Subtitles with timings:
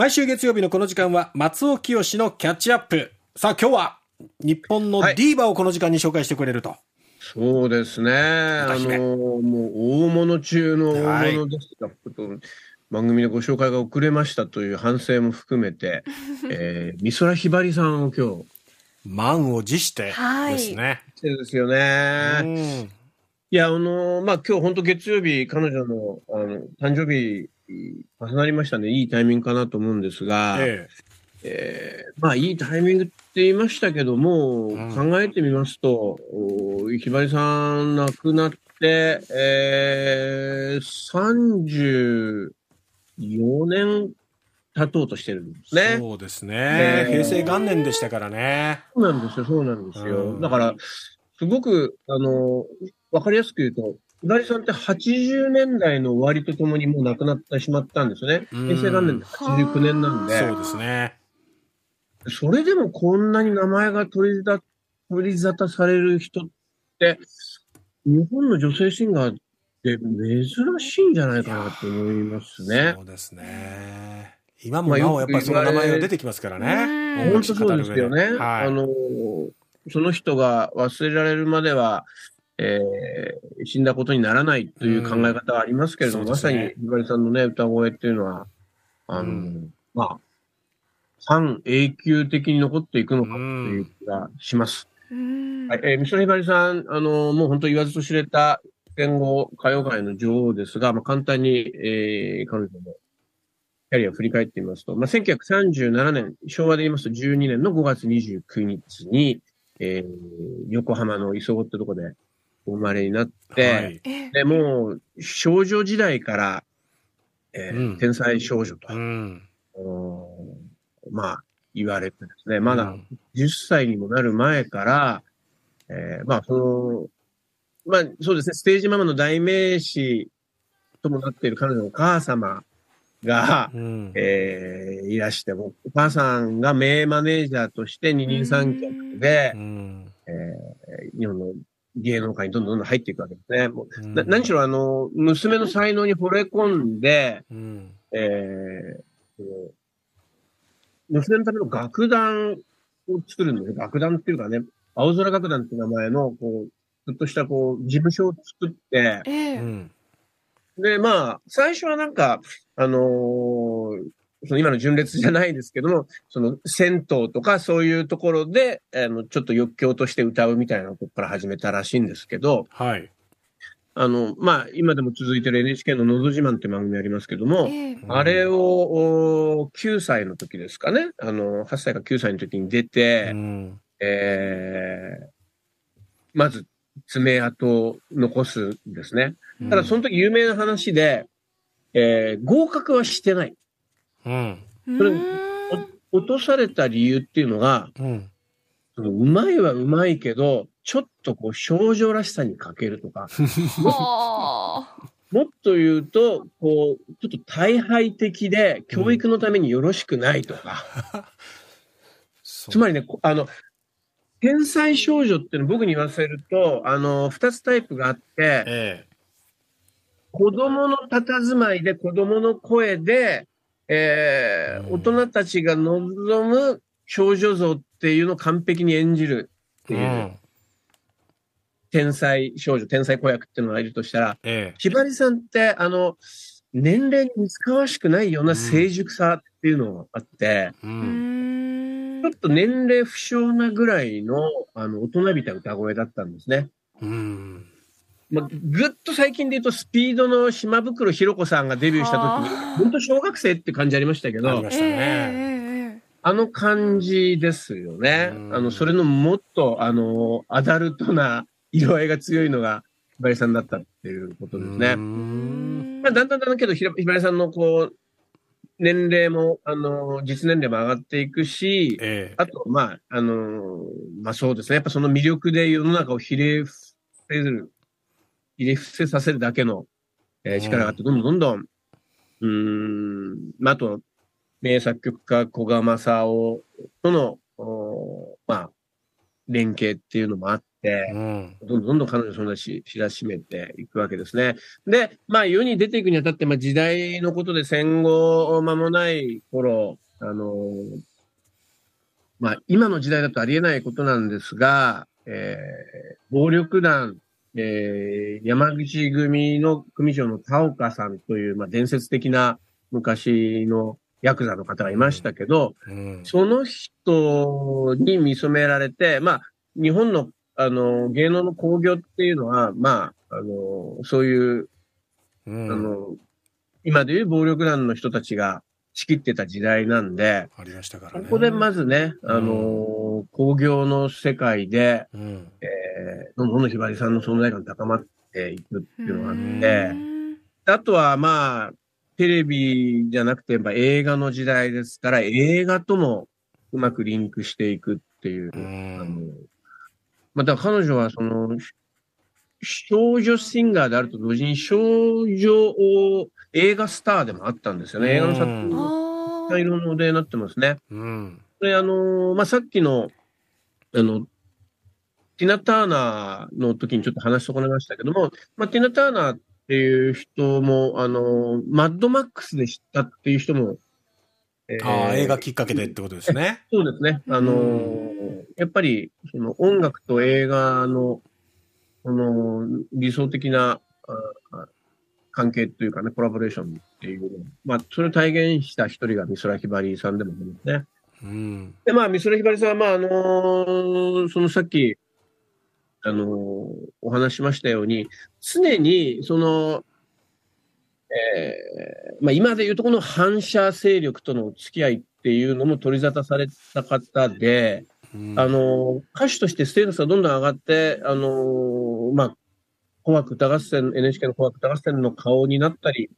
[0.00, 3.12] 毎週月曜日のこの時間は松尾清のキャッチアップ。
[3.36, 3.98] さあ今日は
[4.42, 6.76] 日本のディーバをこの時間に紹介してくれると。
[7.20, 8.10] そうですね。
[8.10, 9.72] あの、もう
[10.06, 12.38] 大物中の大物ですが、はい、
[12.90, 16.02] 番組でご紹介が遅れましたという反省も含めて、
[16.48, 18.46] えー、美空ひばりさんを今日。
[19.04, 20.82] 満を持してですね。
[20.82, 22.88] はい、ですよね。
[23.50, 27.50] いや、あの、まあ、今日本当月曜日、彼女の、あの、誕生日、
[28.20, 28.88] 重なりましたね。
[28.88, 31.10] いいタイミングかなと思うんですが、ええ
[31.42, 36.18] えー、まあ、いいタイミングって言いましたけども、うん、考えてみますと、
[36.98, 42.50] ひばりさん亡くなって、えー、
[43.18, 44.10] 34年
[44.74, 45.96] 経とうとしてるんですね。
[45.98, 47.06] そうですね。
[47.08, 48.84] 平成元年でしたからね。
[48.94, 50.32] そうなんですよ、そうなんですよ。
[50.32, 50.74] うん、だから、
[51.38, 52.66] すごく、あの、
[53.10, 58.46] わかりやすく言うと、ひばりさんって80年代の終わりとともにもう亡くなってしまったんですよね。
[58.50, 60.38] 平成元年で89年なんで。
[60.38, 61.14] そうですね。
[62.28, 64.60] それでもこんなに名前が取りだ
[65.08, 66.48] 取り沙汰される人っ
[66.98, 67.18] て、
[68.04, 69.34] 日本の女性シンガーっ
[69.82, 72.92] て珍しいんじゃないかなと思いますね。
[72.96, 74.36] そうですね。
[74.62, 77.32] 今もなおやっぱりその名前が出てきますからね。
[77.32, 78.32] 本当そうですよね。
[78.32, 78.86] はい、あの、
[79.90, 82.04] その人が忘れられるまでは、
[82.62, 88.46] えー、死んだことにならないという考え方はありますけれども、ね、まさにひばりさんのね、歌声っていうのは、
[89.06, 90.20] あの、うん、まあ、
[91.24, 94.88] 半永久的に残っていくのかという気がします。
[95.10, 98.60] はい、えー、美空ひばりさん、あの、もう本当言わずと知れた
[98.94, 102.92] 戦後歌謡界の女王ですが、まあ、簡単に、えー、彼女の
[103.90, 109.40] キャリアを振り返ってみますと、まあ、1937年、昭和で言いますと12年の5月29日に、
[109.80, 110.10] えー、
[110.68, 112.12] 横浜の磯子ってとこで
[112.70, 114.00] お生まれになって、はい、
[114.32, 116.64] で、もう少女時代から、
[117.52, 119.42] えー、うん、天才少女と、うん、
[121.10, 121.42] まあ、
[121.74, 122.94] 言われてですね、まだ
[123.34, 125.22] 10歳にもなる前から、
[125.88, 127.06] えー、まあ、その、
[127.86, 130.28] まあ、そうですね、ステージママの代名詞
[131.02, 132.62] ともなっている彼女のお母様
[133.24, 141.52] が、うん、えー、いらしても、お母さんが名マネージャーとして二人三脚で、うん、えー、日本の
[141.96, 143.68] 芸能界にどんどんどんどん入っていくわけですね。
[143.68, 149.42] もううん、何しろ、あの、娘の才能に惚れ込んで、うん、えー、
[151.08, 152.52] 娘のための楽団
[153.08, 153.74] を作るんですよ。
[153.76, 154.62] 楽団っていうかね、
[154.94, 156.68] 青空楽団って名前の、こう、
[157.06, 159.88] ちょっとしたこう、事務所を作って、えー、
[160.78, 162.40] で、まあ、最初はなんか、
[162.76, 164.08] あのー、
[164.46, 173.10] その今の純烈じゃないですけども、その銭湯とかそういうところで、あの、ちょっと欲求として歌うみたいなとこから始めたらしいんですけど、はい。
[173.94, 185.28] あの、まあ、今でも続いてる NHK ののど自慢って番組ありますけども、えー、あれを9歳の時ですかね、あの、8歳か9歳の時に出て、うん、えー、
[186.32, 186.66] まず
[187.08, 189.34] 爪痕を残すんですね。
[189.68, 191.26] ただその時有名な話で、
[191.92, 193.54] えー、合格はしてない。
[194.26, 194.58] うん。
[194.98, 195.12] それ、
[196.12, 198.30] 落とされた理由っていうのが、うん、
[198.94, 203.28] そのうまいはうまいけど、ちょっとこう少女らしさに欠けるとか。
[205.30, 210.84] もっと言うと、こう、ちょっと大敗的で、教育のためによろしくないとか。
[211.14, 211.22] うん、
[212.44, 213.46] つまりね、あの、
[214.40, 218.64] 天才少女っていうの僕に言わせると、あの、二つタイプがあって、え
[219.06, 219.08] え、
[220.32, 223.46] 子供の佇まいで子供の声で、
[223.92, 229.50] えー、大人たちが望む少女像っていうのを完璧に演じる
[229.82, 230.00] っていう。
[230.00, 230.32] うん。
[231.90, 236.16] 天才少女、天才子役っていうのがいるとしたら、ええ、ひばりさんって、あの、
[236.72, 244.36] 年齢に似つかわしくないような成熟さっていうのがあって、うん、ちょっと年齢不詳なぐらいの、
[244.74, 246.68] あの、大人びた歌声だったんですね。
[247.02, 247.69] うん
[248.30, 256.02] まあ、ぐっと最近で言うと、スピードの島袋ひろ子さんがデビューした時に、本当小学生って感じありましたけど、ありましたね。
[256.22, 258.32] あの感じですよね。
[258.52, 262.84] あの、それのもっと、あの、アダルトな色合いが強いのが、
[263.16, 264.96] ひばりさんだったっていうことですね。
[264.96, 267.94] まあ、だんだんだんだんけど、ひばりさんのこう、
[268.78, 273.84] 年齢も、あの、実年齢も上がっていくし、ええ、あと、まあ、あの、
[274.22, 274.76] まあそうですね。
[274.76, 276.72] やっぱその魅力で世の中をひれ伏
[277.28, 277.70] せる
[278.60, 279.86] 入れ伏せさせるだけの、
[280.44, 281.64] えー、力があって、どんどんどんどん、
[282.42, 284.00] うん、まあ、あと、
[284.60, 286.62] 名作曲家、小川正夫
[287.02, 287.38] との、
[288.46, 288.70] まあ、
[289.48, 294.56] 連携っていうのもあって、うん、どんどんどんどん彼女そんなし知らしめていくわけですね。
[294.86, 301.00] で、まあ世に出ていくにあたって、まあ時代のことで戦後間もない頃、あのー、
[302.38, 307.16] まあ今の時代だとありえないことなんですが、えー、暴力団、
[307.56, 312.58] えー、山口組の組長の田岡さんという、まあ伝説的な
[312.90, 319.40] 昔のヤクザの方がいましたけど、うん、その人に見初められて、まあ、
[319.76, 324.68] 日本の、あの、芸能の興行っていうのは、まあ、あの、そういう、
[325.46, 326.16] うん、あの、
[326.84, 328.62] 今でいう暴力団の人たちが
[328.92, 331.24] 仕切ってた時代なんで、ありましたからね。
[331.24, 335.79] ここでまずね、あの、興行の世界で、うん、えー、
[336.36, 340.10] どんどんどんひばりさんの存在感高まっていくっていうのがあって、
[340.66, 341.72] あとはまあ、
[342.16, 346.28] テレビじゃなくて、やっぱ映画の時代ですから、映画とも
[346.72, 348.50] うまくリンクしていくっていう。
[348.50, 349.20] うあの
[350.34, 351.56] また彼女はその、
[352.62, 354.76] 少女シンガーであると同時に少
[355.26, 358.16] 女映画スターでもあったんですよね。
[358.16, 360.76] 映画の作品がいろんなのでなってますね。
[360.90, 363.10] うん、で、あのまあ、さっきの、
[363.94, 364.26] あの、
[365.40, 369.38] ティナ・ターナーの時にちょっと話し損ねましたけども、まあ、ティナ・ターナーっ
[369.68, 373.78] ていう人も、あの、マッドマックスで知ったっていう人も、
[374.68, 376.60] えー、ああ、映画きっかけでってことですね。
[376.70, 377.22] そうですね。
[377.30, 378.12] あの、
[378.58, 381.22] やっぱり、その音楽と映画の、
[382.02, 383.80] この理想的な
[385.32, 387.28] 関係というかね、コラボレーションっていうの
[387.64, 390.84] まあ、それを体現した一人が美空ひばりさんでもありますね。
[391.22, 394.98] うん、で、まあ、美空ひばりさんは、まあ、あのー、そのさっき、
[396.02, 396.26] あの、
[397.02, 398.08] お話しましたように、
[398.40, 399.84] 常に、その、
[401.10, 412.36] えー、まあ今でいうとこの反射勢力との付き合いっていうのも取り沙汰された方で、うん、あの、歌手としてステータスがどんどん上がって、あの、まあ、
[413.04, 416.10] 紅白歌合戦、NHK の紅白歌合戦の顔になったり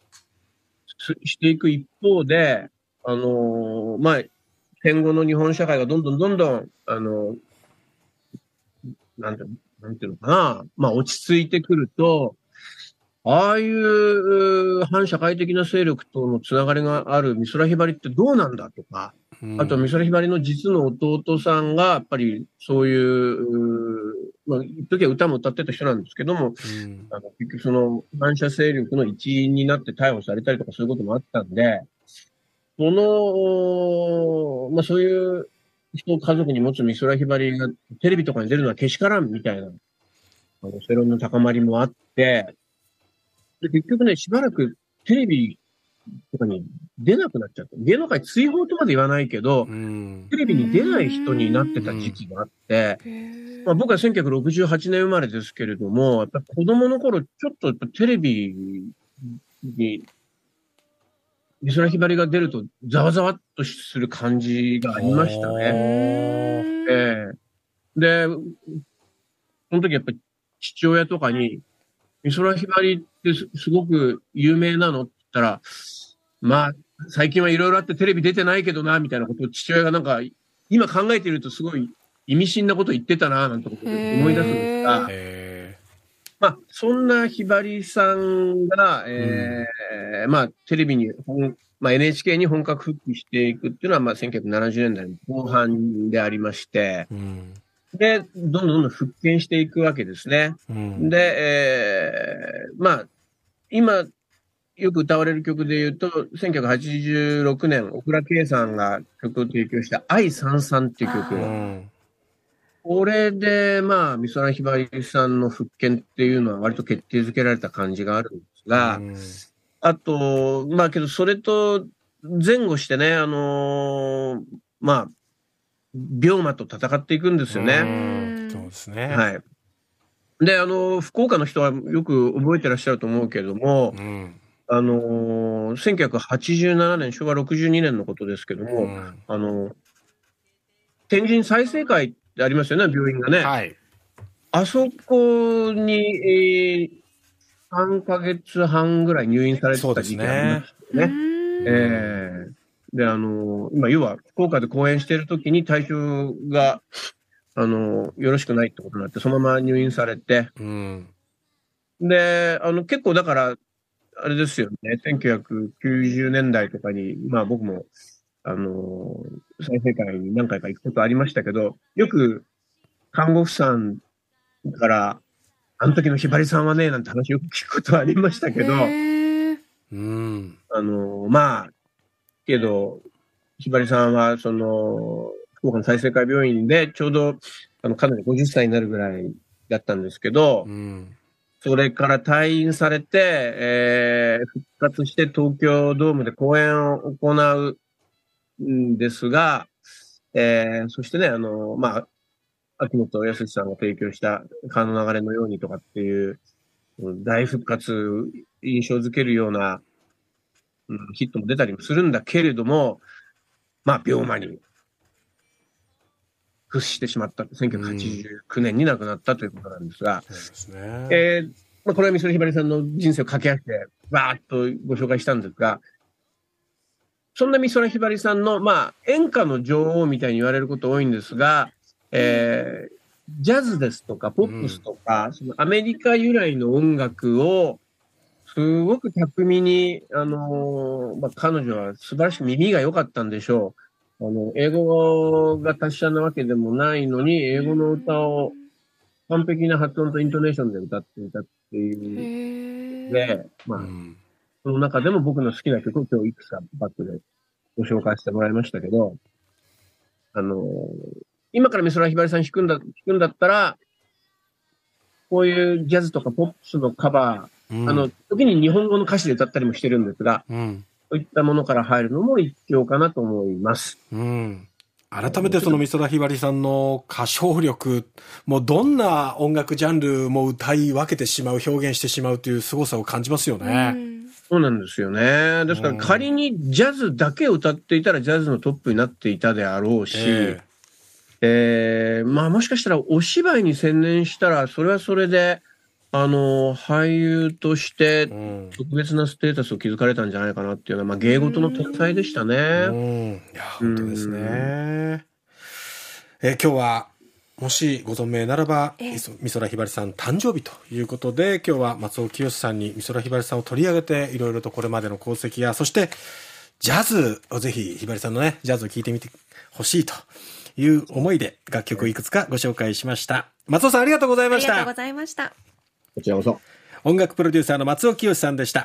[1.24, 2.68] していく一方で、
[3.04, 4.22] あの、まあ、
[4.82, 7.36] 戦後の日本社会がどんどんどんどん、あの、
[9.18, 12.36] なんていうの、なんていうのかな、まあ落ち着いてくると、
[13.24, 23.36] ああいう反社会的な勢力とのつながりがある美空ひばりってどうなんだとか、うん、あと美空ひばりの実の弟さんがやっぱりそういう、
[24.46, 31.80] まあ、一時は歌も歌ってた人なんですけども、うん、あの結局その反社勢力の一員になって逮捕されたりとかそういうこともあったんで、
[32.76, 35.48] その、まあそういう
[35.94, 37.68] 人を家族に持つ美空ひばりが
[38.00, 39.68] テレビとかに出るのはけしからんみたいな、
[40.62, 42.56] あの、世論の高まりもあって、
[43.60, 45.58] で、結局ね、しばらくテレビ
[46.32, 46.64] とかに
[46.98, 47.76] 出なくなっちゃった。
[47.76, 52.98] 芸能界追放とまで言わないけど、テレビに出ない人になってた時期があって、
[53.64, 58.82] まあ、僕は1968年生まれですけれども、やっぱ子供の頃、ちょっとやっぱテレビ
[59.62, 60.04] に
[61.62, 66.64] 美空ひばりが出ると、ざわざわっとする感じがありましたね。
[66.90, 70.18] えー、で、その時やっぱり
[70.60, 71.60] 父親とかに、
[72.24, 75.60] 美空ひばりってすごく有名なのって言ったら、
[76.40, 76.72] まあ、
[77.08, 80.20] 最近はいろいろあってテレビ出てないけどな、みたいなことを父親がなんか、
[80.68, 81.88] 今考えているとすごい
[82.26, 85.08] 意味深なこと言ってたな、なんてことで思い出すんですが、
[86.42, 91.12] まあ、そんなひばりさんが、えー、うん、まあ、テレビに、
[91.78, 97.54] まあ、NHK に本格復帰していくっていうのは、まあ、1970年代の後半でありまして、うん、
[97.94, 100.56] で、どんどんどんどん復権していくわけですね。
[100.68, 103.06] うん、で、えー、まあ、
[103.70, 104.04] 今、
[104.76, 111.91] よく歌われる曲で言うと、1986年、小倉圭さんが曲を提供した愛さんさんっていう曲。
[112.82, 119.00] これで、まあ、美空ひばりさんの復権っていうのは割と決定づけられた感じがあるんですが、
[119.80, 121.86] あと、まあけど、それと
[122.22, 124.42] 前後してね、あのー、
[124.80, 125.08] まあ、
[126.22, 128.48] 病魔と戦っていくんですよね。
[128.50, 129.06] そうですね。
[129.08, 129.42] はい。
[130.44, 139.72] で、あの、福岡の人はよく覚えてらっしゃると思うけども、うん、あのー、1987年、昭和62年のことですけども、うん、あの、
[141.08, 143.38] 天神再生会ありますよね、病院がね。
[143.40, 143.76] はい。
[144.52, 146.90] あそこに、えー、
[147.70, 151.12] 3ヶ月半ぐらい入院されてた時期がありましたね。
[151.64, 156.82] えー、で、あの、今、要は、福岡で講演している時に体調が、
[157.54, 161.08] あの、よろしくないってことになって、そのまま入院されて、うん、
[162.00, 163.56] で、あの、結構だから、
[164.16, 167.84] あれですよね、1990年代とかに、まあ僕も、
[168.44, 169.16] あの、
[169.60, 172.44] 再生会に何回か行くことありましたけど、よく、
[173.12, 173.98] 看護婦さん
[174.78, 175.20] から、
[175.78, 178.72] あの時のひばりさんはね、なんて話を聞くことはありましたけど、
[179.92, 180.58] うん。
[180.70, 181.70] あの、まあ、
[182.46, 183.00] けど、
[183.58, 187.36] ひばりさんは、その、福岡の再生会病院で、ちょうど、
[187.82, 189.32] あの、かなり50歳になるぐらい
[189.68, 191.16] だったんですけど、うん、
[191.60, 197.78] それから退院されて、えー、復活して東京ドームで公演を行う
[198.60, 199.66] んですが、
[200.34, 202.08] えー、そしてね、あの、まあ、
[202.78, 206.40] 秋元康さんが提供した川の流れのようにとかっていう、
[206.98, 208.30] 大復活、
[208.62, 209.80] 印象づけるような、
[210.88, 213.00] うん、ヒットも出たりもするんだけれども、
[213.84, 214.58] まあ、病魔に
[216.68, 217.44] 屈してしまった。
[217.44, 220.22] 1989年に亡くなったということなんですが、
[220.70, 221.48] うん、えー、
[221.84, 225.80] まあ、これは美空ひばりさんの人生を駆け足で、バーッとご紹介したんですが、
[227.34, 231.70] そんな美空ひばりさんの、まあ、演歌の女王みたいに言われること多いんですが、
[232.10, 232.94] えー、
[233.40, 237.78] ジャズですとか、ポップスとか、うん、そのアメリカ由来の音楽を、
[238.54, 243.74] すごく巧みに、あのー、まあ、彼女は素晴らしく耳が良かったんでしょ
[244.20, 244.26] う。
[244.28, 248.52] あの、英語が達者なわけでもないのに、英語の歌を
[249.30, 253.12] 完璧な発音とイントネーションで歌っていたっていう。
[253.12, 254.16] で、まあ、うん、
[254.64, 257.18] その中でも僕の好きな曲を今日いくつかバックで
[257.76, 259.16] ご紹介してもらいましたけど、
[260.34, 260.58] あのー、
[261.52, 263.76] 今から美空ひばりさん弾くんだ、弾くんだったら、
[265.30, 273.98] こういうジャズとかポップスのカバー、うん、あの、時に日本語の歌詞で歌ったりもしてるんですが、うん、そういったものから入るのも一興かなと思います。
[274.12, 274.68] うん。
[275.10, 278.08] 改めてその美空ひばりさんの歌唱力、
[278.46, 284.11] もうどんな音楽ジャンルも歌い分けてしまう、表現してしまうという凄さを感じますよね。
[284.52, 285.64] そうなんですよね。
[285.64, 290.62] ですから仮にジャズだけを歌っていたらジャズのトップになっていたであろうし、えー
[291.40, 295.62] えー、まあもしかしたらお芝居に専念したら、それはそれで、
[296.10, 298.26] あの、俳優として
[298.76, 302.56] 特別なステータスを築かれたんじゃないかなっていうのは、まあ芸事の天才でしたね。
[302.90, 303.42] うん。
[303.54, 305.24] いや、本当ですね。
[306.42, 307.08] え今日は、
[307.62, 316.10] もしご存命ならば、美空ひばりさん誕生日ということで、今日は松尾清さんに美空ひばりさんを取り上げて、いろいろとこれまでの功績や、そして、
[316.80, 319.30] ジャズをぜひひばりさんのね、ジャズを聴いてみて
[319.70, 320.12] ほしいと
[320.76, 323.46] いう思いで楽曲をいくつかご紹介しました。
[323.68, 324.72] 松尾さんありがとうございました。
[324.72, 325.52] ありがとうございました。
[326.16, 326.60] こちらこそ。
[327.04, 328.80] 音楽プロデューサーの松尾清さんでした。